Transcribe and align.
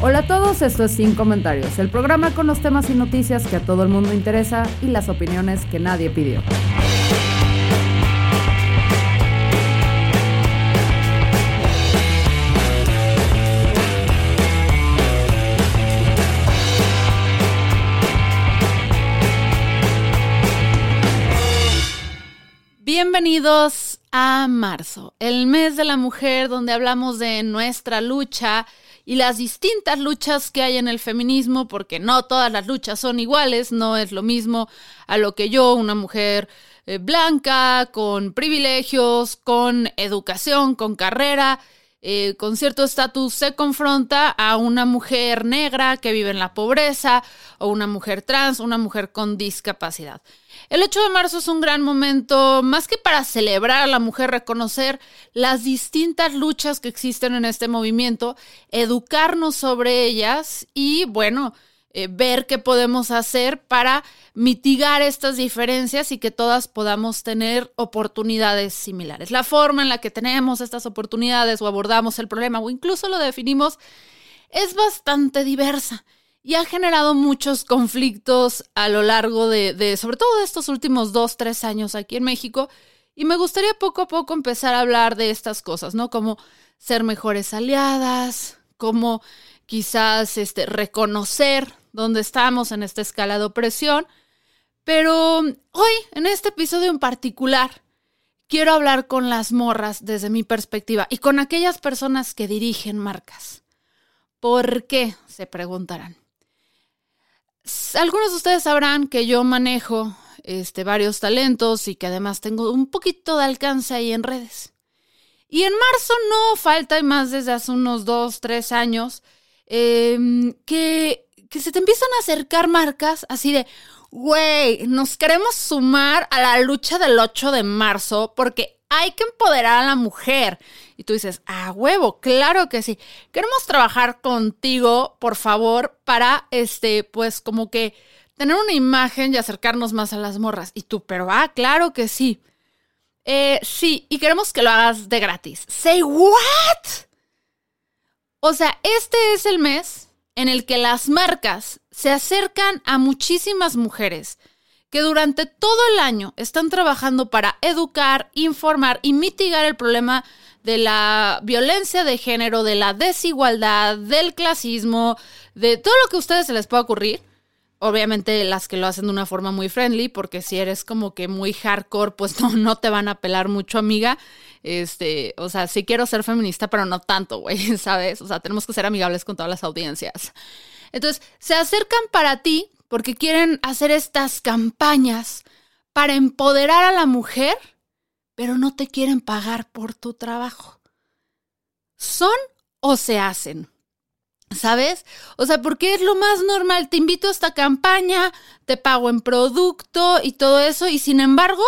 Hola 0.00 0.20
a 0.20 0.26
todos, 0.28 0.62
esto 0.62 0.84
es 0.84 0.92
Sin 0.92 1.16
Comentarios, 1.16 1.76
el 1.80 1.90
programa 1.90 2.32
con 2.32 2.46
los 2.46 2.60
temas 2.60 2.88
y 2.88 2.94
noticias 2.94 3.48
que 3.48 3.56
a 3.56 3.60
todo 3.60 3.82
el 3.82 3.88
mundo 3.88 4.12
interesa 4.12 4.62
y 4.80 4.86
las 4.86 5.08
opiniones 5.08 5.66
que 5.66 5.80
nadie 5.80 6.08
pidió. 6.08 6.40
Bienvenidos 22.78 23.98
a 24.12 24.46
marzo, 24.48 25.14
el 25.18 25.48
mes 25.48 25.76
de 25.76 25.84
la 25.84 25.96
mujer 25.96 26.48
donde 26.48 26.72
hablamos 26.72 27.18
de 27.18 27.42
nuestra 27.42 28.00
lucha 28.00 28.64
y 29.08 29.14
las 29.14 29.38
distintas 29.38 29.98
luchas 29.98 30.50
que 30.50 30.60
hay 30.60 30.76
en 30.76 30.86
el 30.86 30.98
feminismo, 30.98 31.66
porque 31.66 31.98
no 31.98 32.24
todas 32.24 32.52
las 32.52 32.66
luchas 32.66 33.00
son 33.00 33.20
iguales, 33.20 33.72
no 33.72 33.96
es 33.96 34.12
lo 34.12 34.22
mismo 34.22 34.68
a 35.06 35.16
lo 35.16 35.34
que 35.34 35.48
yo, 35.48 35.72
una 35.72 35.94
mujer 35.94 36.46
eh, 36.84 36.98
blanca, 36.98 37.88
con 37.90 38.34
privilegios, 38.34 39.36
con 39.36 39.88
educación, 39.96 40.74
con 40.74 40.94
carrera, 40.94 41.58
eh, 42.00 42.36
con 42.38 42.56
cierto 42.56 42.84
estatus 42.84 43.34
se 43.34 43.56
confronta 43.56 44.30
a 44.30 44.56
una 44.56 44.84
mujer 44.84 45.44
negra 45.44 45.96
que 45.96 46.12
vive 46.12 46.30
en 46.30 46.38
la 46.38 46.54
pobreza 46.54 47.24
o 47.58 47.66
una 47.68 47.88
mujer 47.88 48.22
trans, 48.22 48.60
una 48.60 48.78
mujer 48.78 49.10
con 49.10 49.36
discapacidad. 49.36 50.22
El 50.68 50.82
8 50.82 51.02
de 51.02 51.08
marzo 51.08 51.38
es 51.38 51.48
un 51.48 51.60
gran 51.60 51.82
momento, 51.82 52.62
más 52.62 52.86
que 52.86 52.98
para 52.98 53.24
celebrar 53.24 53.82
a 53.82 53.86
la 53.88 53.98
mujer, 53.98 54.30
reconocer 54.30 55.00
las 55.32 55.64
distintas 55.64 56.34
luchas 56.34 56.78
que 56.78 56.88
existen 56.88 57.34
en 57.34 57.44
este 57.44 57.66
movimiento, 57.66 58.36
educarnos 58.70 59.56
sobre 59.56 60.04
ellas 60.04 60.66
y, 60.74 61.04
bueno, 61.06 61.52
eh, 61.98 62.06
ver 62.08 62.46
qué 62.46 62.58
podemos 62.58 63.10
hacer 63.10 63.60
para 63.60 64.04
mitigar 64.32 65.02
estas 65.02 65.36
diferencias 65.36 66.12
y 66.12 66.18
que 66.18 66.30
todas 66.30 66.68
podamos 66.68 67.24
tener 67.24 67.72
oportunidades 67.74 68.72
similares. 68.72 69.32
La 69.32 69.42
forma 69.42 69.82
en 69.82 69.88
la 69.88 69.98
que 69.98 70.12
tenemos 70.12 70.60
estas 70.60 70.86
oportunidades 70.86 71.60
o 71.60 71.66
abordamos 71.66 72.20
el 72.20 72.28
problema 72.28 72.60
o 72.60 72.70
incluso 72.70 73.08
lo 73.08 73.18
definimos 73.18 73.80
es 74.50 74.74
bastante 74.76 75.42
diversa 75.42 76.04
y 76.40 76.54
ha 76.54 76.64
generado 76.64 77.14
muchos 77.14 77.64
conflictos 77.64 78.62
a 78.76 78.88
lo 78.88 79.02
largo 79.02 79.48
de, 79.48 79.74
de 79.74 79.96
sobre 79.96 80.16
todo 80.16 80.38
de 80.38 80.44
estos 80.44 80.68
últimos 80.68 81.12
dos, 81.12 81.36
tres 81.36 81.64
años 81.64 81.96
aquí 81.96 82.14
en 82.14 82.22
México. 82.22 82.68
Y 83.16 83.24
me 83.24 83.36
gustaría 83.36 83.74
poco 83.74 84.02
a 84.02 84.06
poco 84.06 84.34
empezar 84.34 84.72
a 84.72 84.80
hablar 84.80 85.16
de 85.16 85.30
estas 85.30 85.62
cosas, 85.62 85.96
¿no? 85.96 86.10
Como 86.10 86.38
ser 86.78 87.02
mejores 87.02 87.52
aliadas, 87.54 88.56
como 88.76 89.20
quizás 89.68 90.38
este, 90.38 90.64
reconocer 90.64 91.74
dónde 91.92 92.20
estamos 92.20 92.72
en 92.72 92.82
esta 92.82 93.02
escala 93.02 93.38
de 93.38 93.44
opresión. 93.44 94.06
Pero 94.82 95.40
hoy, 95.40 95.92
en 96.12 96.24
este 96.24 96.48
episodio 96.48 96.88
en 96.88 96.98
particular, 96.98 97.82
quiero 98.48 98.72
hablar 98.72 99.06
con 99.06 99.28
las 99.28 99.52
morras 99.52 100.06
desde 100.06 100.30
mi 100.30 100.42
perspectiva 100.42 101.06
y 101.10 101.18
con 101.18 101.38
aquellas 101.38 101.78
personas 101.78 102.32
que 102.32 102.48
dirigen 102.48 102.96
marcas. 102.96 103.62
¿Por 104.40 104.86
qué? 104.86 105.14
Se 105.26 105.44
preguntarán. 105.44 106.16
Algunos 107.92 108.30
de 108.30 108.36
ustedes 108.36 108.62
sabrán 108.62 109.06
que 109.06 109.26
yo 109.26 109.44
manejo 109.44 110.16
este, 110.44 110.82
varios 110.82 111.20
talentos 111.20 111.88
y 111.88 111.94
que 111.94 112.06
además 112.06 112.40
tengo 112.40 112.72
un 112.72 112.86
poquito 112.86 113.36
de 113.36 113.44
alcance 113.44 113.92
ahí 113.92 114.12
en 114.12 114.22
redes. 114.22 114.72
Y 115.46 115.64
en 115.64 115.74
marzo 115.74 116.14
no 116.30 116.56
falta, 116.56 116.98
y 116.98 117.02
más 117.02 117.30
desde 117.30 117.52
hace 117.52 117.72
unos 117.72 118.06
dos, 118.06 118.40
tres 118.40 118.72
años, 118.72 119.22
em, 119.68 120.54
que 120.64 121.28
que 121.48 121.60
se 121.60 121.72
te 121.72 121.78
empiezan 121.78 122.08
a 122.16 122.20
acercar 122.20 122.68
marcas 122.68 123.26
así 123.28 123.52
de, 123.52 123.66
güey, 124.10 124.86
nos 124.86 125.16
queremos 125.16 125.54
sumar 125.54 126.28
a 126.30 126.40
la 126.40 126.60
lucha 126.60 126.98
del 126.98 127.18
8 127.18 127.50
de 127.52 127.62
marzo 127.62 128.34
porque 128.36 128.80
hay 128.90 129.12
que 129.12 129.24
empoderar 129.24 129.78
a 129.78 129.86
la 129.86 129.96
mujer. 129.96 130.58
Y 130.96 131.04
tú 131.04 131.12
dices, 131.12 131.42
ah, 131.46 131.72
huevo, 131.72 132.20
claro 132.20 132.68
que 132.68 132.82
sí. 132.82 132.98
Queremos 133.32 133.66
trabajar 133.66 134.20
contigo, 134.20 135.16
por 135.20 135.36
favor, 135.36 136.00
para, 136.04 136.48
este, 136.50 137.04
pues 137.04 137.40
como 137.40 137.70
que 137.70 137.94
tener 138.36 138.56
una 138.56 138.72
imagen 138.72 139.34
y 139.34 139.36
acercarnos 139.36 139.92
más 139.92 140.12
a 140.12 140.16
las 140.16 140.38
morras. 140.38 140.70
Y 140.74 140.82
tú, 140.82 141.04
pero, 141.04 141.28
ah, 141.30 141.52
claro 141.54 141.92
que 141.92 142.08
sí. 142.08 142.40
Eh, 143.24 143.60
sí, 143.62 144.06
y 144.08 144.18
queremos 144.18 144.54
que 144.54 144.62
lo 144.62 144.70
hagas 144.70 145.08
de 145.10 145.20
gratis. 145.20 145.64
Say 145.68 146.02
what? 146.02 147.07
O 148.40 148.52
sea, 148.54 148.78
este 148.82 149.16
es 149.34 149.46
el 149.46 149.58
mes 149.58 150.08
en 150.36 150.48
el 150.48 150.64
que 150.64 150.78
las 150.78 151.08
marcas 151.08 151.80
se 151.90 152.10
acercan 152.10 152.82
a 152.84 152.98
muchísimas 152.98 153.76
mujeres 153.76 154.38
que 154.90 155.00
durante 155.00 155.44
todo 155.46 155.78
el 155.92 155.98
año 155.98 156.32
están 156.36 156.70
trabajando 156.70 157.30
para 157.30 157.58
educar, 157.60 158.30
informar 158.34 159.00
y 159.02 159.12
mitigar 159.12 159.64
el 159.64 159.76
problema 159.76 160.24
de 160.62 160.78
la 160.78 161.40
violencia 161.42 162.04
de 162.04 162.16
género, 162.16 162.62
de 162.62 162.74
la 162.74 162.94
desigualdad, 162.94 163.98
del 163.98 164.34
clasismo, 164.34 165.16
de 165.54 165.76
todo 165.76 165.94
lo 166.04 166.08
que 166.08 166.16
a 166.16 166.20
ustedes 166.20 166.46
se 166.46 166.52
les 166.52 166.66
pueda 166.66 166.82
ocurrir. 166.82 167.20
Obviamente 167.80 168.42
las 168.44 168.66
que 168.66 168.76
lo 168.76 168.88
hacen 168.88 169.04
de 169.04 169.10
una 169.10 169.26
forma 169.26 169.52
muy 169.52 169.68
friendly, 169.68 170.08
porque 170.08 170.42
si 170.42 170.58
eres 170.58 170.84
como 170.84 171.14
que 171.14 171.28
muy 171.28 171.52
hardcore, 171.52 172.12
pues 172.12 172.40
no, 172.40 172.50
no 172.50 172.76
te 172.76 172.90
van 172.90 173.08
a 173.08 173.16
pelar 173.20 173.48
mucho, 173.48 173.78
amiga. 173.78 174.18
Este, 174.62 175.34
o 175.36 175.48
sea, 175.48 175.66
sí 175.68 175.84
quiero 175.84 176.06
ser 176.06 176.24
feminista, 176.24 176.68
pero 176.68 176.84
no 176.84 177.00
tanto, 177.00 177.38
güey, 177.38 177.58
¿sabes? 177.78 178.20
O 178.20 178.26
sea, 178.26 178.40
tenemos 178.40 178.66
que 178.66 178.72
ser 178.72 178.86
amigables 178.86 179.24
con 179.24 179.36
todas 179.36 179.50
las 179.50 179.64
audiencias. 179.64 180.32
Entonces, 180.92 181.22
se 181.38 181.54
acercan 181.54 182.02
para 182.10 182.42
ti 182.42 182.70
porque 182.88 183.14
quieren 183.14 183.60
hacer 183.62 183.90
estas 183.90 184.40
campañas 184.40 185.44
para 185.92 186.14
empoderar 186.14 186.84
a 186.84 186.92
la 186.92 187.06
mujer, 187.06 187.56
pero 188.34 188.58
no 188.58 188.74
te 188.74 188.88
quieren 188.88 189.20
pagar 189.20 189.70
por 189.70 189.94
tu 189.94 190.14
trabajo. 190.14 190.80
¿Son 191.96 192.30
o 192.80 192.96
se 192.96 193.18
hacen? 193.18 193.68
¿Sabes? 194.56 195.04
O 195.36 195.46
sea, 195.46 195.60
porque 195.60 195.94
es 195.94 196.00
lo 196.00 196.14
más 196.14 196.42
normal. 196.42 196.88
Te 196.88 196.96
invito 196.96 197.28
a 197.28 197.32
esta 197.32 197.52
campaña, 197.52 198.32
te 198.64 198.76
pago 198.76 199.10
en 199.10 199.20
producto 199.20 200.20
y 200.22 200.32
todo 200.32 200.58
eso, 200.60 200.88
y 200.88 200.98
sin 200.98 201.20
embargo, 201.20 201.62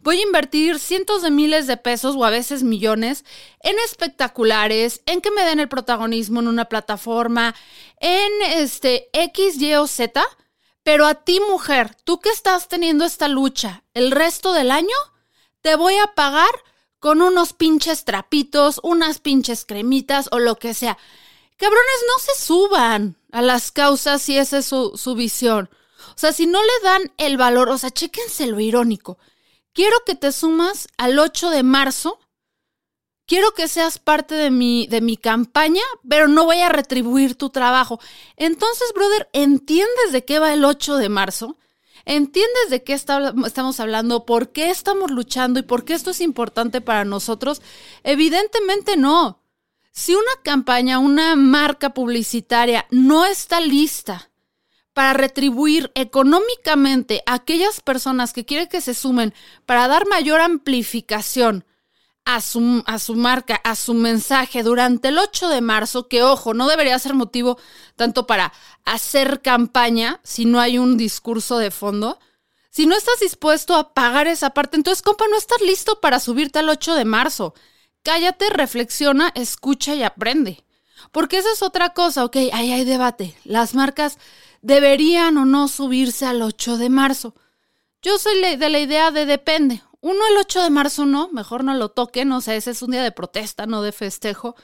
voy 0.00 0.18
a 0.18 0.22
invertir 0.22 0.78
cientos 0.78 1.22
de 1.22 1.30
miles 1.30 1.66
de 1.66 1.76
pesos 1.76 2.16
o 2.16 2.24
a 2.24 2.30
veces 2.30 2.62
millones 2.62 3.24
en 3.60 3.76
espectaculares, 3.84 5.02
en 5.06 5.20
que 5.20 5.30
me 5.30 5.44
den 5.44 5.60
el 5.60 5.68
protagonismo 5.68 6.40
en 6.40 6.48
una 6.48 6.66
plataforma, 6.66 7.54
en 8.00 8.32
este 8.54 9.08
X, 9.12 9.60
Y 9.60 9.74
o 9.74 9.86
Z. 9.86 10.22
Pero 10.82 11.06
a 11.06 11.14
ti, 11.14 11.40
mujer, 11.48 11.96
tú 12.02 12.18
que 12.18 12.30
estás 12.30 12.68
teniendo 12.68 13.04
esta 13.04 13.28
lucha 13.28 13.84
el 13.94 14.10
resto 14.10 14.52
del 14.52 14.70
año, 14.72 14.96
te 15.60 15.76
voy 15.76 15.94
a 15.96 16.08
pagar 16.08 16.50
con 16.98 17.22
unos 17.22 17.52
pinches 17.52 18.04
trapitos, 18.04 18.80
unas 18.82 19.20
pinches 19.20 19.64
cremitas 19.64 20.28
o 20.32 20.38
lo 20.38 20.56
que 20.56 20.74
sea. 20.74 20.98
Cabrones, 21.62 22.04
no 22.08 22.18
se 22.18 22.42
suban 22.44 23.16
a 23.30 23.40
las 23.40 23.70
causas 23.70 24.20
si 24.20 24.36
esa 24.36 24.58
es 24.58 24.66
su, 24.66 24.92
su 24.96 25.14
visión. 25.14 25.70
O 26.08 26.18
sea, 26.18 26.32
si 26.32 26.46
no 26.46 26.60
le 26.60 26.72
dan 26.82 27.12
el 27.16 27.36
valor, 27.36 27.68
o 27.68 27.78
sea, 27.78 27.90
chéquense 27.90 28.46
lo 28.46 28.60
irónico 28.60 29.18
quiero 29.72 29.96
que 30.06 30.14
te 30.14 30.32
sumas 30.32 30.88
al 30.96 31.18
8 31.18 31.50
de 31.50 31.62
marzo. 31.62 32.18
Quiero 33.26 33.52
que 33.54 33.68
seas 33.68 33.98
parte 33.98 34.34
de 34.34 34.50
mi, 34.50 34.86
de 34.88 35.00
mi 35.00 35.16
campaña, 35.16 35.82
pero 36.08 36.28
no 36.28 36.44
voy 36.44 36.58
a 36.58 36.68
retribuir 36.68 37.36
tu 37.36 37.50
trabajo. 37.50 38.00
Entonces, 38.36 38.92
brother, 38.94 39.28
¿entiendes 39.32 40.12
de 40.12 40.24
qué 40.24 40.38
va 40.38 40.52
el 40.52 40.64
8 40.64 40.96
de 40.96 41.08
marzo? 41.08 41.56
¿Entiendes 42.04 42.68
de 42.68 42.82
qué 42.82 42.94
estamos 42.94 43.80
hablando? 43.80 44.26
¿Por 44.26 44.50
qué 44.50 44.70
estamos 44.70 45.10
luchando? 45.10 45.60
¿Y 45.60 45.62
por 45.62 45.84
qué 45.84 45.94
esto 45.94 46.10
es 46.10 46.20
importante 46.20 46.80
para 46.80 47.04
nosotros? 47.04 47.62
Evidentemente 48.02 48.96
no. 48.96 49.41
Si 49.92 50.14
una 50.14 50.32
campaña, 50.42 50.98
una 50.98 51.36
marca 51.36 51.92
publicitaria 51.92 52.86
no 52.90 53.26
está 53.26 53.60
lista 53.60 54.30
para 54.94 55.12
retribuir 55.12 55.92
económicamente 55.94 57.22
a 57.26 57.34
aquellas 57.34 57.80
personas 57.80 58.32
que 58.32 58.46
quieren 58.46 58.68
que 58.68 58.80
se 58.80 58.94
sumen 58.94 59.34
para 59.66 59.88
dar 59.88 60.06
mayor 60.06 60.40
amplificación 60.40 61.66
a 62.24 62.40
su, 62.40 62.82
a 62.86 62.98
su 62.98 63.16
marca, 63.16 63.60
a 63.64 63.76
su 63.76 63.92
mensaje 63.92 64.62
durante 64.62 65.08
el 65.08 65.18
8 65.18 65.48
de 65.48 65.60
marzo, 65.60 66.08
que 66.08 66.22
ojo, 66.22 66.54
no 66.54 66.68
debería 66.68 66.98
ser 66.98 67.12
motivo 67.12 67.58
tanto 67.94 68.26
para 68.26 68.54
hacer 68.84 69.42
campaña 69.42 70.20
si 70.22 70.46
no 70.46 70.58
hay 70.58 70.78
un 70.78 70.96
discurso 70.96 71.58
de 71.58 71.70
fondo. 71.70 72.18
Si 72.70 72.86
no 72.86 72.96
estás 72.96 73.20
dispuesto 73.20 73.74
a 73.74 73.92
pagar 73.92 74.26
esa 74.26 74.50
parte, 74.50 74.76
entonces, 74.76 75.02
compa, 75.02 75.26
no 75.28 75.36
estás 75.36 75.60
listo 75.60 76.00
para 76.00 76.18
subirte 76.18 76.60
al 76.60 76.70
8 76.70 76.94
de 76.94 77.04
marzo. 77.04 77.54
Cállate, 78.02 78.50
reflexiona, 78.50 79.32
escucha 79.34 79.94
y 79.94 80.02
aprende. 80.02 80.64
Porque 81.10 81.38
esa 81.38 81.52
es 81.52 81.62
otra 81.62 81.90
cosa, 81.90 82.24
ok, 82.24 82.36
ahí 82.52 82.72
hay 82.72 82.84
debate. 82.84 83.36
Las 83.44 83.74
marcas 83.74 84.18
deberían 84.60 85.36
o 85.36 85.44
no 85.44 85.68
subirse 85.68 86.26
al 86.26 86.42
8 86.42 86.78
de 86.78 86.88
marzo. 86.88 87.34
Yo 88.00 88.18
soy 88.18 88.56
de 88.56 88.68
la 88.70 88.78
idea 88.78 89.10
de 89.10 89.26
depende. 89.26 89.82
Uno 90.00 90.26
el 90.28 90.36
8 90.36 90.62
de 90.62 90.70
marzo 90.70 91.06
no, 91.06 91.28
mejor 91.28 91.62
no 91.62 91.74
lo 91.74 91.90
toquen, 91.90 92.32
o 92.32 92.40
sea, 92.40 92.56
ese 92.56 92.72
es 92.72 92.82
un 92.82 92.90
día 92.90 93.02
de 93.02 93.12
protesta, 93.12 93.66
no 93.66 93.82
de 93.82 93.92
festejo. 93.92 94.56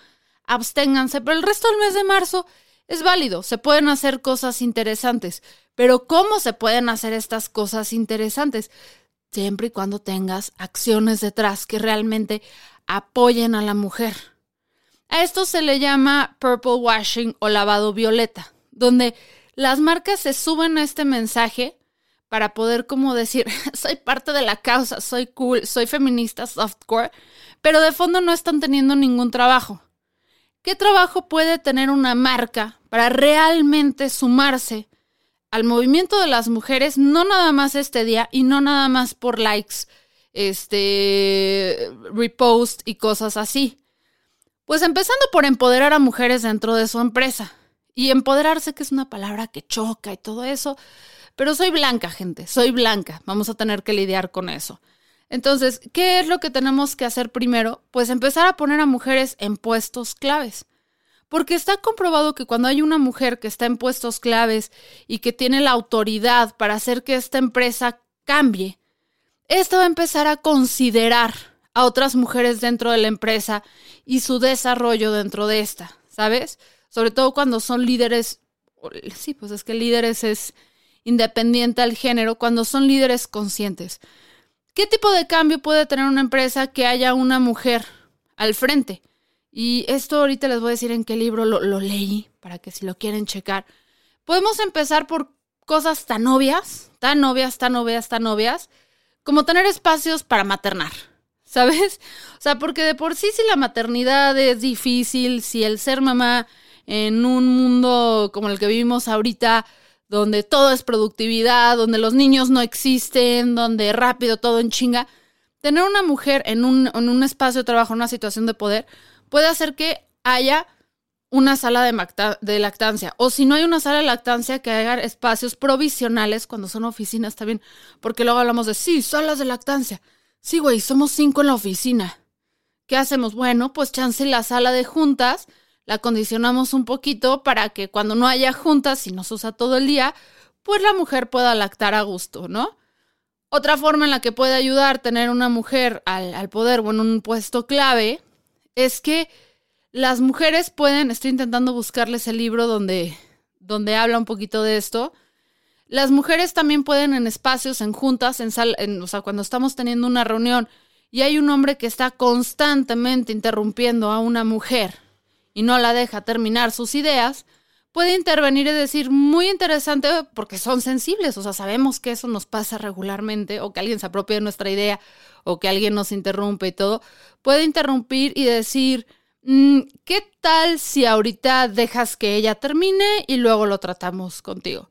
Absténganse, 0.44 1.20
pero 1.20 1.36
el 1.36 1.44
resto 1.44 1.68
del 1.68 1.78
mes 1.78 1.94
de 1.94 2.02
marzo 2.02 2.46
es 2.88 3.02
válido, 3.04 3.44
se 3.44 3.58
pueden 3.58 3.88
hacer 3.88 4.20
cosas 4.20 4.62
interesantes. 4.62 5.44
Pero 5.76 6.08
¿cómo 6.08 6.40
se 6.40 6.54
pueden 6.54 6.88
hacer 6.88 7.12
estas 7.12 7.48
cosas 7.48 7.92
interesantes? 7.92 8.72
Siempre 9.30 9.68
y 9.68 9.70
cuando 9.70 10.00
tengas 10.00 10.52
acciones 10.56 11.20
detrás 11.20 11.66
que 11.66 11.78
realmente 11.78 12.42
apoyen 12.88 13.54
a 13.54 13.62
la 13.62 13.74
mujer. 13.74 14.16
A 15.08 15.22
esto 15.22 15.46
se 15.46 15.62
le 15.62 15.78
llama 15.78 16.36
purple 16.40 16.74
washing 16.74 17.36
o 17.38 17.48
lavado 17.48 17.92
violeta, 17.92 18.52
donde 18.72 19.14
las 19.54 19.78
marcas 19.78 20.20
se 20.20 20.32
suben 20.32 20.76
a 20.78 20.82
este 20.82 21.04
mensaje 21.04 21.78
para 22.28 22.54
poder 22.54 22.86
como 22.86 23.14
decir, 23.14 23.46
soy 23.72 23.96
parte 23.96 24.32
de 24.32 24.42
la 24.42 24.56
causa, 24.56 25.00
soy 25.00 25.26
cool, 25.26 25.66
soy 25.66 25.86
feminista 25.86 26.46
softcore, 26.46 27.10
pero 27.62 27.80
de 27.80 27.92
fondo 27.92 28.20
no 28.20 28.32
están 28.32 28.60
teniendo 28.60 28.96
ningún 28.96 29.30
trabajo. 29.30 29.82
¿Qué 30.62 30.74
trabajo 30.74 31.28
puede 31.28 31.58
tener 31.58 31.88
una 31.90 32.14
marca 32.14 32.80
para 32.88 33.08
realmente 33.08 34.10
sumarse 34.10 34.88
al 35.50 35.64
movimiento 35.64 36.20
de 36.20 36.26
las 36.26 36.48
mujeres, 36.48 36.98
no 36.98 37.24
nada 37.24 37.52
más 37.52 37.74
este 37.74 38.04
día 38.04 38.28
y 38.32 38.42
no 38.42 38.60
nada 38.60 38.88
más 38.88 39.14
por 39.14 39.38
likes, 39.38 39.86
este, 40.38 41.90
repost 42.12 42.82
y 42.84 42.94
cosas 42.94 43.36
así? 43.36 43.82
Pues 44.64 44.82
empezando 44.82 45.26
por 45.32 45.44
empoderar 45.44 45.92
a 45.92 45.98
mujeres 45.98 46.42
dentro 46.42 46.74
de 46.74 46.86
su 46.86 47.00
empresa. 47.00 47.52
Y 47.94 48.12
empoderarse, 48.12 48.74
que 48.74 48.84
es 48.84 48.92
una 48.92 49.10
palabra 49.10 49.48
que 49.48 49.66
choca 49.66 50.12
y 50.12 50.16
todo 50.16 50.44
eso, 50.44 50.78
pero 51.34 51.56
soy 51.56 51.70
blanca, 51.70 52.08
gente, 52.10 52.46
soy 52.46 52.70
blanca. 52.70 53.20
Vamos 53.26 53.48
a 53.48 53.54
tener 53.54 53.82
que 53.82 53.92
lidiar 53.92 54.30
con 54.30 54.48
eso. 54.48 54.80
Entonces, 55.28 55.80
¿qué 55.92 56.20
es 56.20 56.28
lo 56.28 56.38
que 56.38 56.50
tenemos 56.50 56.94
que 56.94 57.04
hacer 57.04 57.32
primero? 57.32 57.82
Pues 57.90 58.08
empezar 58.08 58.46
a 58.46 58.56
poner 58.56 58.78
a 58.78 58.86
mujeres 58.86 59.34
en 59.40 59.56
puestos 59.56 60.14
claves. 60.14 60.66
Porque 61.28 61.56
está 61.56 61.78
comprobado 61.78 62.36
que 62.36 62.46
cuando 62.46 62.68
hay 62.68 62.80
una 62.80 62.98
mujer 62.98 63.40
que 63.40 63.48
está 63.48 63.66
en 63.66 63.76
puestos 63.76 64.20
claves 64.20 64.70
y 65.08 65.18
que 65.18 65.32
tiene 65.32 65.60
la 65.60 65.72
autoridad 65.72 66.56
para 66.56 66.74
hacer 66.74 67.02
que 67.02 67.16
esta 67.16 67.38
empresa 67.38 68.00
cambie, 68.24 68.78
esta 69.48 69.78
va 69.78 69.84
a 69.84 69.86
empezar 69.86 70.26
a 70.26 70.36
considerar 70.36 71.34
a 71.74 71.84
otras 71.84 72.16
mujeres 72.16 72.60
dentro 72.60 72.90
de 72.90 72.98
la 72.98 73.08
empresa 73.08 73.62
y 74.04 74.20
su 74.20 74.38
desarrollo 74.38 75.12
dentro 75.12 75.46
de 75.46 75.60
esta, 75.60 75.96
¿sabes? 76.08 76.58
Sobre 76.88 77.10
todo 77.10 77.34
cuando 77.34 77.60
son 77.60 77.84
líderes, 77.84 78.40
sí, 79.14 79.34
pues 79.34 79.52
es 79.52 79.64
que 79.64 79.74
líderes 79.74 80.24
es 80.24 80.54
independiente 81.04 81.82
al 81.82 81.94
género 81.94 82.36
cuando 82.36 82.64
son 82.64 82.86
líderes 82.86 83.26
conscientes. 83.26 84.00
¿Qué 84.74 84.86
tipo 84.86 85.10
de 85.10 85.26
cambio 85.26 85.58
puede 85.58 85.86
tener 85.86 86.04
una 86.04 86.20
empresa 86.20 86.68
que 86.68 86.86
haya 86.86 87.14
una 87.14 87.38
mujer 87.38 87.84
al 88.36 88.54
frente? 88.54 89.02
Y 89.50 89.84
esto 89.88 90.20
ahorita 90.20 90.46
les 90.48 90.60
voy 90.60 90.68
a 90.68 90.70
decir 90.72 90.92
en 90.92 91.04
qué 91.04 91.16
libro 91.16 91.44
lo, 91.44 91.60
lo 91.60 91.80
leí, 91.80 92.28
para 92.40 92.58
que 92.58 92.70
si 92.70 92.84
lo 92.86 92.96
quieren 92.96 93.26
checar. 93.26 93.66
Podemos 94.24 94.60
empezar 94.60 95.06
por 95.06 95.32
cosas 95.64 96.06
tan 96.06 96.26
obvias, 96.26 96.90
tan 96.98 97.24
obvias, 97.24 97.58
tan 97.58 97.76
obvias, 97.76 98.08
tan 98.08 98.26
obvias, 98.26 98.68
como 99.28 99.44
tener 99.44 99.66
espacios 99.66 100.22
para 100.24 100.42
maternar. 100.42 100.90
¿Sabes? 101.44 102.00
O 102.38 102.40
sea, 102.40 102.58
porque 102.58 102.82
de 102.82 102.94
por 102.94 103.14
sí 103.14 103.26
si 103.34 103.42
la 103.46 103.56
maternidad 103.56 104.38
es 104.38 104.62
difícil, 104.62 105.42
si 105.42 105.64
el 105.64 105.78
ser 105.78 106.00
mamá 106.00 106.46
en 106.86 107.26
un 107.26 107.46
mundo 107.46 108.30
como 108.32 108.48
el 108.48 108.58
que 108.58 108.66
vivimos 108.66 109.06
ahorita 109.06 109.66
donde 110.08 110.44
todo 110.44 110.72
es 110.72 110.82
productividad, 110.82 111.76
donde 111.76 111.98
los 111.98 112.14
niños 112.14 112.48
no 112.48 112.62
existen, 112.62 113.54
donde 113.54 113.92
rápido 113.92 114.38
todo 114.38 114.60
en 114.60 114.70
chinga, 114.70 115.06
tener 115.60 115.84
una 115.84 116.02
mujer 116.02 116.42
en 116.46 116.64
un, 116.64 116.90
en 116.94 117.08
un 117.10 117.22
espacio 117.22 117.60
de 117.60 117.66
trabajo, 117.66 117.92
en 117.92 117.98
una 117.98 118.08
situación 118.08 118.46
de 118.46 118.54
poder, 118.54 118.86
puede 119.28 119.46
hacer 119.46 119.74
que 119.74 120.06
haya 120.24 120.66
una 121.30 121.56
sala 121.56 121.82
de, 121.82 122.58
lactancia. 122.58 123.14
O 123.16 123.30
si 123.30 123.44
no 123.44 123.54
hay 123.54 123.64
una 123.64 123.80
sala 123.80 123.98
de 123.98 124.04
lactancia, 124.04 124.60
que 124.60 124.70
haya 124.70 124.94
espacios 124.94 125.56
provisionales 125.56 126.46
cuando 126.46 126.68
son 126.68 126.84
oficinas 126.84 127.36
también. 127.36 127.60
Porque 128.00 128.24
luego 128.24 128.38
hablamos 128.38 128.66
de, 128.66 128.74
sí, 128.74 129.02
salas 129.02 129.38
de 129.38 129.44
lactancia. 129.44 130.00
Sí, 130.40 130.58
güey, 130.58 130.80
somos 130.80 131.10
cinco 131.10 131.42
en 131.42 131.48
la 131.48 131.54
oficina. 131.54 132.18
¿Qué 132.86 132.96
hacemos? 132.96 133.34
Bueno, 133.34 133.72
pues 133.72 133.92
chance 133.92 134.24
la 134.24 134.42
sala 134.42 134.72
de 134.72 134.84
juntas 134.84 135.46
la 135.84 135.98
condicionamos 135.98 136.74
un 136.74 136.84
poquito 136.84 137.42
para 137.42 137.70
que 137.70 137.90
cuando 137.90 138.14
no 138.14 138.26
haya 138.26 138.52
juntas 138.52 139.06
y 139.06 139.10
nos 139.12 139.32
usa 139.32 139.52
todo 139.52 139.76
el 139.78 139.86
día, 139.86 140.14
pues 140.62 140.82
la 140.82 140.92
mujer 140.92 141.30
pueda 141.30 141.54
lactar 141.54 141.94
a 141.94 142.02
gusto, 142.02 142.46
¿no? 142.46 142.76
Otra 143.50 143.78
forma 143.78 144.04
en 144.04 144.10
la 144.10 144.20
que 144.20 144.32
puede 144.32 144.54
ayudar 144.54 144.98
tener 144.98 145.30
una 145.30 145.48
mujer 145.48 146.02
al, 146.04 146.48
poder 146.50 146.80
o 146.80 146.90
en 146.90 147.00
un 147.00 147.22
puesto 147.22 147.66
clave 147.66 148.20
es 148.74 149.00
que 149.00 149.30
las 149.98 150.20
mujeres 150.20 150.70
pueden, 150.70 151.10
estoy 151.10 151.32
intentando 151.32 151.72
buscarles 151.72 152.28
el 152.28 152.36
libro 152.36 152.68
donde, 152.68 153.18
donde 153.58 153.96
habla 153.96 154.16
un 154.16 154.26
poquito 154.26 154.62
de 154.62 154.76
esto, 154.76 155.12
las 155.88 156.12
mujeres 156.12 156.54
también 156.54 156.84
pueden 156.84 157.14
en 157.14 157.26
espacios, 157.26 157.80
en 157.80 157.92
juntas, 157.92 158.38
en, 158.38 158.52
sal, 158.52 158.76
o 159.02 159.06
sea, 159.08 159.22
cuando 159.22 159.42
estamos 159.42 159.74
teniendo 159.74 160.06
una 160.06 160.22
reunión 160.22 160.68
y 161.10 161.22
hay 161.22 161.36
un 161.36 161.50
hombre 161.50 161.78
que 161.78 161.88
está 161.88 162.12
constantemente 162.12 163.32
interrumpiendo 163.32 164.12
a 164.12 164.20
una 164.20 164.44
mujer 164.44 164.94
y 165.52 165.64
no 165.64 165.76
la 165.78 165.92
deja 165.92 166.20
terminar 166.20 166.70
sus 166.70 166.94
ideas, 166.94 167.44
puede 167.90 168.14
intervenir 168.14 168.68
y 168.68 168.72
decir, 168.72 169.10
muy 169.10 169.48
interesante 169.48 170.08
porque 170.32 170.58
son 170.58 170.80
sensibles, 170.80 171.36
o 171.38 171.42
sea, 171.42 171.52
sabemos 171.52 171.98
que 171.98 172.12
eso 172.12 172.28
nos 172.28 172.46
pasa 172.46 172.78
regularmente, 172.78 173.60
o 173.60 173.72
que 173.72 173.80
alguien 173.80 173.98
se 173.98 174.06
apropia 174.06 174.36
de 174.36 174.42
nuestra 174.42 174.70
idea, 174.70 175.00
o 175.42 175.58
que 175.58 175.68
alguien 175.68 175.96
nos 175.96 176.12
interrumpe 176.12 176.68
y 176.68 176.72
todo, 176.72 177.02
puede 177.42 177.64
interrumpir 177.64 178.32
y 178.36 178.44
decir, 178.44 179.08
¿qué 180.04 180.30
tal 180.40 180.78
si 180.78 181.06
ahorita 181.06 181.68
dejas 181.68 182.16
que 182.16 182.36
ella 182.36 182.54
termine 182.56 183.24
y 183.26 183.36
luego 183.36 183.64
lo 183.64 183.78
tratamos 183.78 184.42
contigo? 184.42 184.90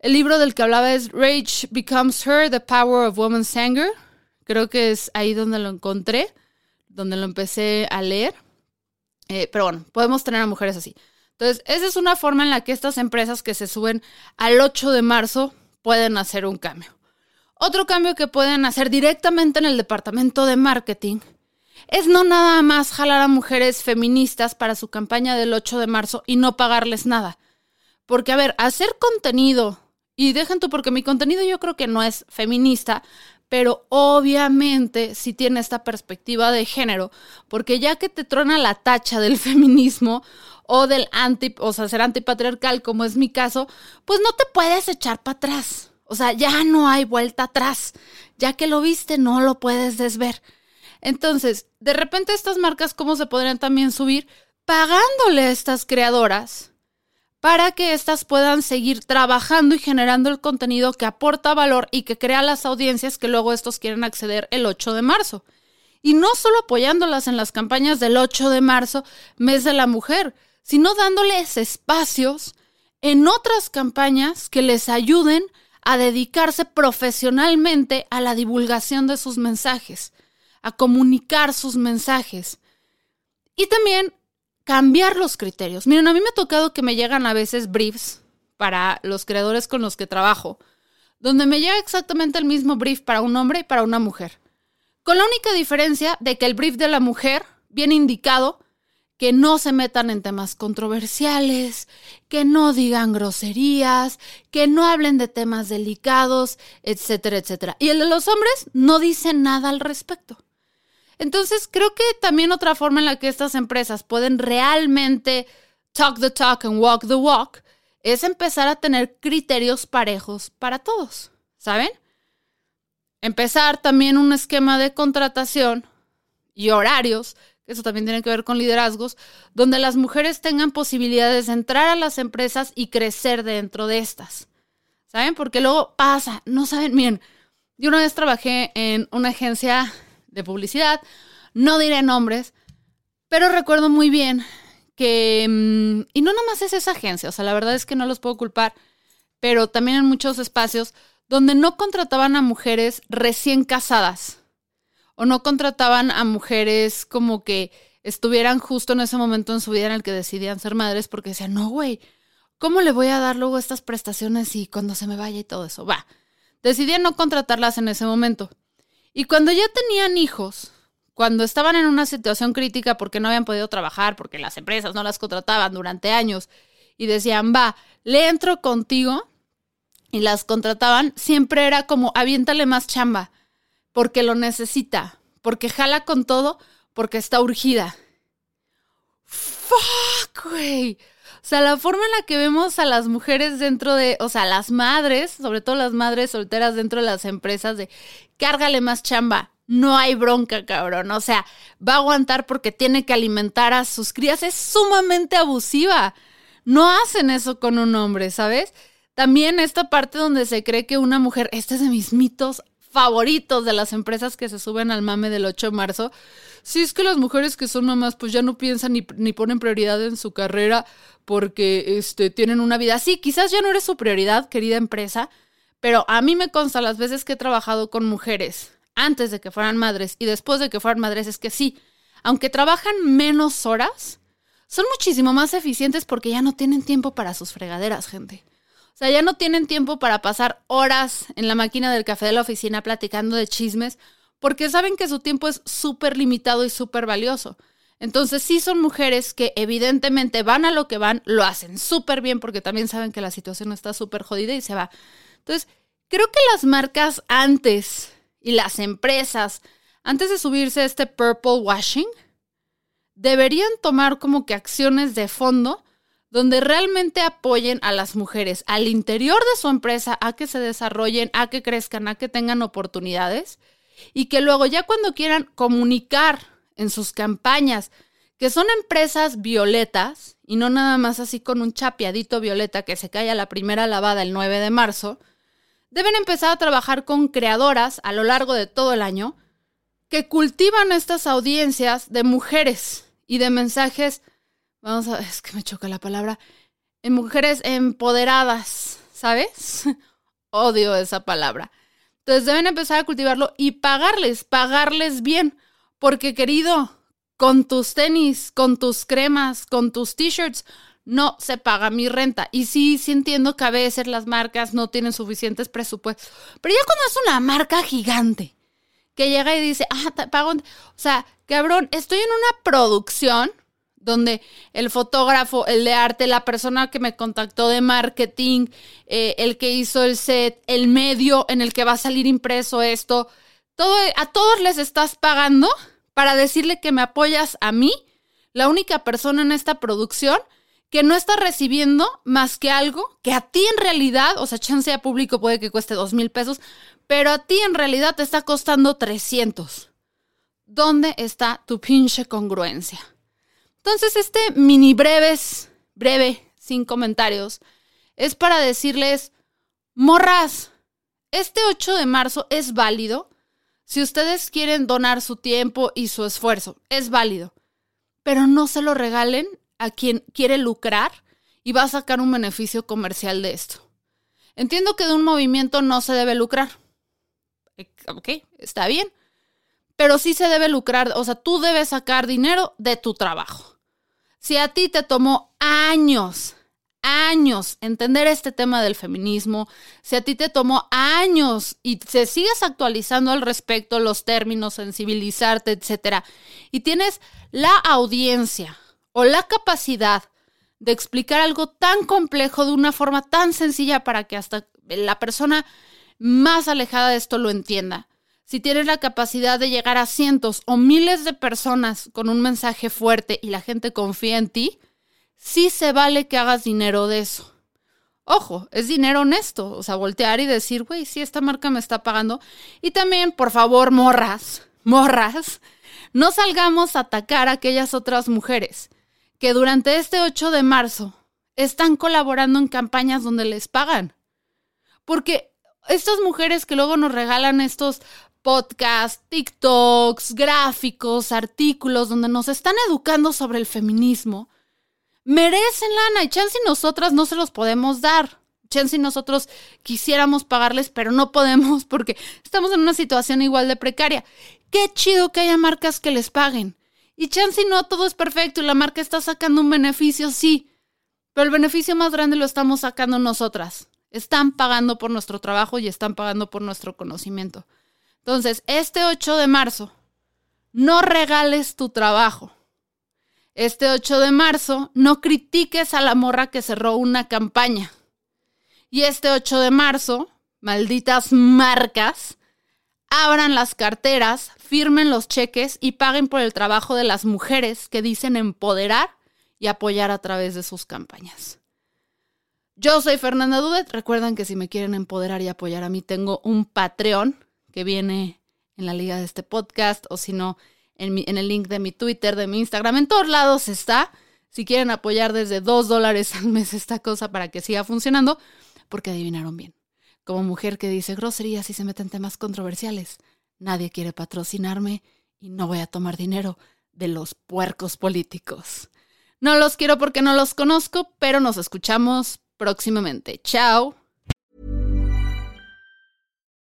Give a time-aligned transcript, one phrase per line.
[0.00, 3.90] El libro del que hablaba es Rage Becomes Her, The Power of Woman's Anger.
[4.44, 6.34] Creo que es ahí donde lo encontré,
[6.88, 8.34] donde lo empecé a leer.
[9.28, 10.94] Eh, pero bueno, podemos tener a mujeres así.
[11.30, 14.02] Entonces, esa es una forma en la que estas empresas que se suben
[14.36, 16.90] al 8 de marzo pueden hacer un cambio.
[17.54, 21.20] Otro cambio que pueden hacer directamente en el departamento de marketing
[21.88, 26.22] es no nada más jalar a mujeres feministas para su campaña del 8 de marzo
[26.26, 27.38] y no pagarles nada.
[28.06, 29.80] Porque, a ver, hacer contenido,
[30.16, 33.02] y dejen tú porque mi contenido yo creo que no es feminista,
[33.48, 37.10] pero obviamente sí tiene esta perspectiva de género,
[37.48, 40.22] porque ya que te trona la tacha del feminismo
[40.66, 43.68] o del anti, o sea, ser antipatriarcal, como es mi caso,
[44.04, 45.90] pues no te puedes echar para atrás.
[46.06, 47.94] O sea, ya no hay vuelta atrás.
[48.38, 50.42] Ya que lo viste, no lo puedes desver.
[51.04, 54.26] Entonces, de repente estas marcas, ¿cómo se podrían también subir?
[54.64, 56.72] Pagándole a estas creadoras
[57.40, 62.16] para que éstas puedan seguir trabajando y generando el contenido que aporta valor y que
[62.16, 65.44] crea las audiencias que luego estos quieren acceder el 8 de marzo.
[66.00, 69.04] Y no solo apoyándolas en las campañas del 8 de marzo,
[69.36, 72.54] mes de la mujer, sino dándoles espacios
[73.02, 75.44] en otras campañas que les ayuden
[75.82, 80.13] a dedicarse profesionalmente a la divulgación de sus mensajes,
[80.64, 82.58] a comunicar sus mensajes.
[83.54, 84.14] Y también
[84.64, 85.86] cambiar los criterios.
[85.86, 88.22] Miren, a mí me ha tocado que me llegan a veces briefs
[88.56, 90.58] para los creadores con los que trabajo,
[91.20, 94.40] donde me llega exactamente el mismo brief para un hombre y para una mujer.
[95.02, 98.58] Con la única diferencia de que el brief de la mujer viene indicado
[99.18, 101.88] que no se metan en temas controversiales,
[102.28, 104.18] que no digan groserías,
[104.50, 107.76] que no hablen de temas delicados, etcétera, etcétera.
[107.78, 110.38] Y el de los hombres no dice nada al respecto.
[111.18, 115.46] Entonces, creo que también otra forma en la que estas empresas pueden realmente
[115.92, 117.62] talk the talk and walk the walk
[118.02, 121.90] es empezar a tener criterios parejos para todos, ¿saben?
[123.20, 125.86] Empezar también un esquema de contratación
[126.54, 129.16] y horarios eso también tiene que ver con liderazgos,
[129.54, 134.48] donde las mujeres tengan posibilidades de entrar a las empresas y crecer dentro de estas.
[135.06, 135.34] ¿Saben?
[135.34, 137.20] Porque luego pasa, no saben, miren,
[137.76, 139.92] yo una vez trabajé en una agencia
[140.34, 141.00] de publicidad,
[141.54, 142.52] no diré nombres,
[143.28, 144.44] pero recuerdo muy bien
[144.96, 148.06] que, mm, y no nomás es esa agencia, o sea, la verdad es que no
[148.06, 148.74] los puedo culpar,
[149.40, 150.94] pero también en muchos espacios
[151.28, 154.38] donde no contrataban a mujeres recién casadas
[155.14, 157.70] o no contrataban a mujeres como que
[158.02, 161.30] estuvieran justo en ese momento en su vida en el que decidían ser madres porque
[161.30, 162.00] decían, no, güey,
[162.58, 165.64] ¿cómo le voy a dar luego estas prestaciones y cuando se me vaya y todo
[165.64, 165.86] eso?
[165.86, 166.06] Va,
[166.62, 168.50] decidían no contratarlas en ese momento.
[169.14, 170.72] Y cuando ya tenían hijos,
[171.14, 175.04] cuando estaban en una situación crítica porque no habían podido trabajar, porque las empresas no
[175.04, 176.50] las contrataban durante años
[176.98, 179.28] y decían, va, le entro contigo
[180.10, 183.30] y las contrataban, siempre era como, aviéntale más chamba
[183.92, 186.58] porque lo necesita, porque jala con todo,
[186.92, 187.96] porque está urgida.
[189.24, 190.98] Fuck, güey.
[191.44, 194.70] Sea, la forma en la que vemos a las mujeres dentro de, o sea, las
[194.70, 197.90] madres, sobre todo las madres solteras dentro de las empresas, de
[198.38, 199.50] cárgale más chamba.
[199.66, 201.10] No hay bronca, cabrón.
[201.10, 201.44] O sea,
[201.86, 204.42] va a aguantar porque tiene que alimentar a sus crías.
[204.42, 206.14] Es sumamente abusiva.
[206.64, 208.72] No hacen eso con un hombre, ¿sabes?
[209.14, 213.66] También esta parte donde se cree que una mujer, este es de mis mitos favoritos
[213.66, 216.12] de las empresas que se suben al mame del 8 de marzo.
[216.64, 219.60] Si es que las mujeres que son mamás pues ya no piensan ni, ni, ponen
[219.60, 220.86] prioridad en su carrera
[221.26, 222.98] porque este, tienen una vida.
[222.98, 225.28] Sí, quizás ya no eres su prioridad, querida empresa,
[225.80, 229.50] pero a mí me consta las veces que he trabajado con mujeres antes de que
[229.50, 231.78] fueran madres y después de que fueran madres es que sí,
[232.22, 234.20] aunque trabajan menos horas,
[234.66, 238.42] son muchísimo más eficientes porque ya no tienen tiempo para sus fregaderas, gente.
[238.94, 242.32] O sea, ya no tienen tiempo para pasar horas en la máquina del café de
[242.32, 243.98] la oficina platicando de chismes,
[244.44, 247.56] porque saben que su tiempo es súper limitado y súper valioso.
[247.98, 252.40] Entonces sí son mujeres que evidentemente van a lo que van, lo hacen súper bien
[252.40, 254.90] porque también saben que la situación está súper jodida y se va.
[255.38, 255.66] Entonces,
[256.08, 259.62] creo que las marcas antes y las empresas,
[260.02, 262.08] antes de subirse a este purple washing,
[263.14, 265.82] deberían tomar como que acciones de fondo
[266.28, 271.30] donde realmente apoyen a las mujeres al interior de su empresa a que se desarrollen,
[271.32, 273.58] a que crezcan, a que tengan oportunidades
[274.12, 276.40] y que luego ya cuando quieran comunicar
[276.76, 277.90] en sus campañas
[278.36, 283.10] que son empresas violetas y no nada más así con un chapeadito violeta que se
[283.10, 285.18] cae a la primera lavada el 9 de marzo,
[285.90, 289.36] deben empezar a trabajar con creadoras a lo largo de todo el año
[290.08, 294.22] que cultivan estas audiencias de mujeres y de mensajes
[294.84, 296.38] vamos a, es que me choca la palabra,
[297.02, 299.84] en mujeres empoderadas, ¿sabes?
[300.50, 301.72] Odio esa palabra.
[302.24, 305.58] Entonces deben empezar a cultivarlo y pagarles, pagarles bien,
[305.98, 306.98] porque querido,
[307.36, 310.64] con tus tenis, con tus cremas, con tus t-shirts,
[311.04, 312.48] no se paga mi renta.
[312.50, 316.30] Y sí, sí entiendo que a veces las marcas no tienen suficientes presupuestos.
[316.62, 318.56] Pero ya cuando es una marca gigante
[319.14, 320.52] que llega y dice, ah, te pago.
[320.52, 320.62] O
[320.96, 323.52] sea, cabrón, estoy en una producción
[324.04, 324.42] donde
[324.72, 328.66] el fotógrafo, el de arte, la persona que me contactó de marketing,
[329.06, 332.82] eh, el que hizo el set, el medio en el que va a salir impreso
[332.82, 333.28] esto,
[333.74, 335.68] todo, a todos les estás pagando
[336.12, 337.92] para decirle que me apoyas a mí,
[338.52, 340.38] la única persona en esta producción
[340.90, 344.92] que no está recibiendo más que algo que a ti en realidad, o sea, chance
[344.92, 346.60] a público puede que cueste dos mil pesos,
[347.08, 349.90] pero a ti en realidad te está costando 300.
[350.66, 353.00] ¿Dónde está tu pinche congruencia?
[353.84, 357.60] Entonces, este mini breves, breve, sin comentarios,
[358.16, 359.32] es para decirles,
[359.94, 360.70] morras,
[361.30, 363.28] este 8 de marzo es válido
[363.84, 367.52] si ustedes quieren donar su tiempo y su esfuerzo, es válido,
[368.22, 369.46] pero no se lo regalen
[369.78, 371.12] a quien quiere lucrar
[371.62, 373.88] y va a sacar un beneficio comercial de esto.
[374.56, 376.70] Entiendo que de un movimiento no se debe lucrar.
[378.06, 379.12] Ok, está bien.
[379.96, 383.73] pero sí se debe lucrar, o sea, tú debes sacar dinero de tu trabajo.
[384.44, 386.54] Si a ti te tomó años,
[387.00, 389.70] años entender este tema del feminismo,
[390.02, 395.70] si a ti te tomó años y te sigues actualizando al respecto, los términos, sensibilizarte,
[395.70, 396.24] etcétera,
[396.70, 397.22] y tienes
[397.52, 398.78] la audiencia
[399.12, 400.24] o la capacidad
[400.78, 405.64] de explicar algo tan complejo de una forma tan sencilla para que hasta la persona
[406.18, 408.08] más alejada de esto lo entienda.
[408.44, 412.90] Si tienes la capacidad de llegar a cientos o miles de personas con un mensaje
[412.90, 414.78] fuerte y la gente confía en ti,
[415.36, 417.54] sí se vale que hagas dinero de eso.
[418.24, 422.02] Ojo, es dinero honesto, o sea, voltear y decir, güey, sí, esta marca me está
[422.02, 422.40] pagando.
[422.80, 425.60] Y también, por favor, morras, morras,
[426.12, 428.88] no salgamos a atacar a aquellas otras mujeres
[429.38, 431.14] que durante este 8 de marzo
[431.56, 434.14] están colaborando en campañas donde les pagan.
[435.04, 435.52] Porque
[435.88, 438.00] estas mujeres que luego nos regalan estos
[438.44, 444.50] podcasts, TikToks, gráficos, artículos donde nos están educando sobre el feminismo,
[445.24, 448.38] merecen lana y chance y nosotras no se los podemos dar.
[448.68, 449.48] Chance y nosotros
[449.82, 454.24] quisiéramos pagarles, pero no podemos porque estamos en una situación igual de precaria.
[454.70, 456.76] Qué chido que haya marcas que les paguen.
[457.16, 460.70] Y chance no todo es perfecto y la marca está sacando un beneficio, sí.
[461.32, 463.88] Pero el beneficio más grande lo estamos sacando nosotras.
[464.10, 467.64] Están pagando por nuestro trabajo y están pagando por nuestro conocimiento.
[468.24, 469.92] Entonces, este 8 de marzo,
[470.72, 472.52] no regales tu trabajo.
[473.54, 477.92] Este 8 de marzo, no critiques a la morra que cerró una campaña.
[478.88, 480.30] Y este 8 de marzo,
[480.62, 482.38] malditas marcas,
[483.10, 488.00] abran las carteras, firmen los cheques y paguen por el trabajo de las mujeres que
[488.00, 489.10] dicen empoderar
[489.58, 491.58] y apoyar a través de sus campañas.
[492.74, 493.92] Yo soy Fernanda Dudet.
[493.92, 497.43] Recuerden que si me quieren empoderar y apoyar a mí, tengo un Patreon
[497.74, 498.40] que viene
[498.76, 500.56] en la liga de este podcast o si no,
[500.94, 502.98] en, en, el link de mi Twitter, de mi Instagram.
[502.98, 504.12] En todos lados está.
[504.48, 508.38] Si quieren apoyar desde dos dólares al mes esta cosa para que siga funcionando,
[508.88, 509.74] porque adivinaron bien.
[510.22, 513.18] Como mujer que dice groserías y se mete en temas controversiales,
[513.58, 515.02] nadie quiere patrocinarme
[515.40, 516.56] y no voy a tomar dinero
[516.92, 518.88] de los puercos políticos.
[519.40, 523.40] No los quiero porque no los conozco, pero nos escuchamos próximamente.
[523.42, 523.96] Chao.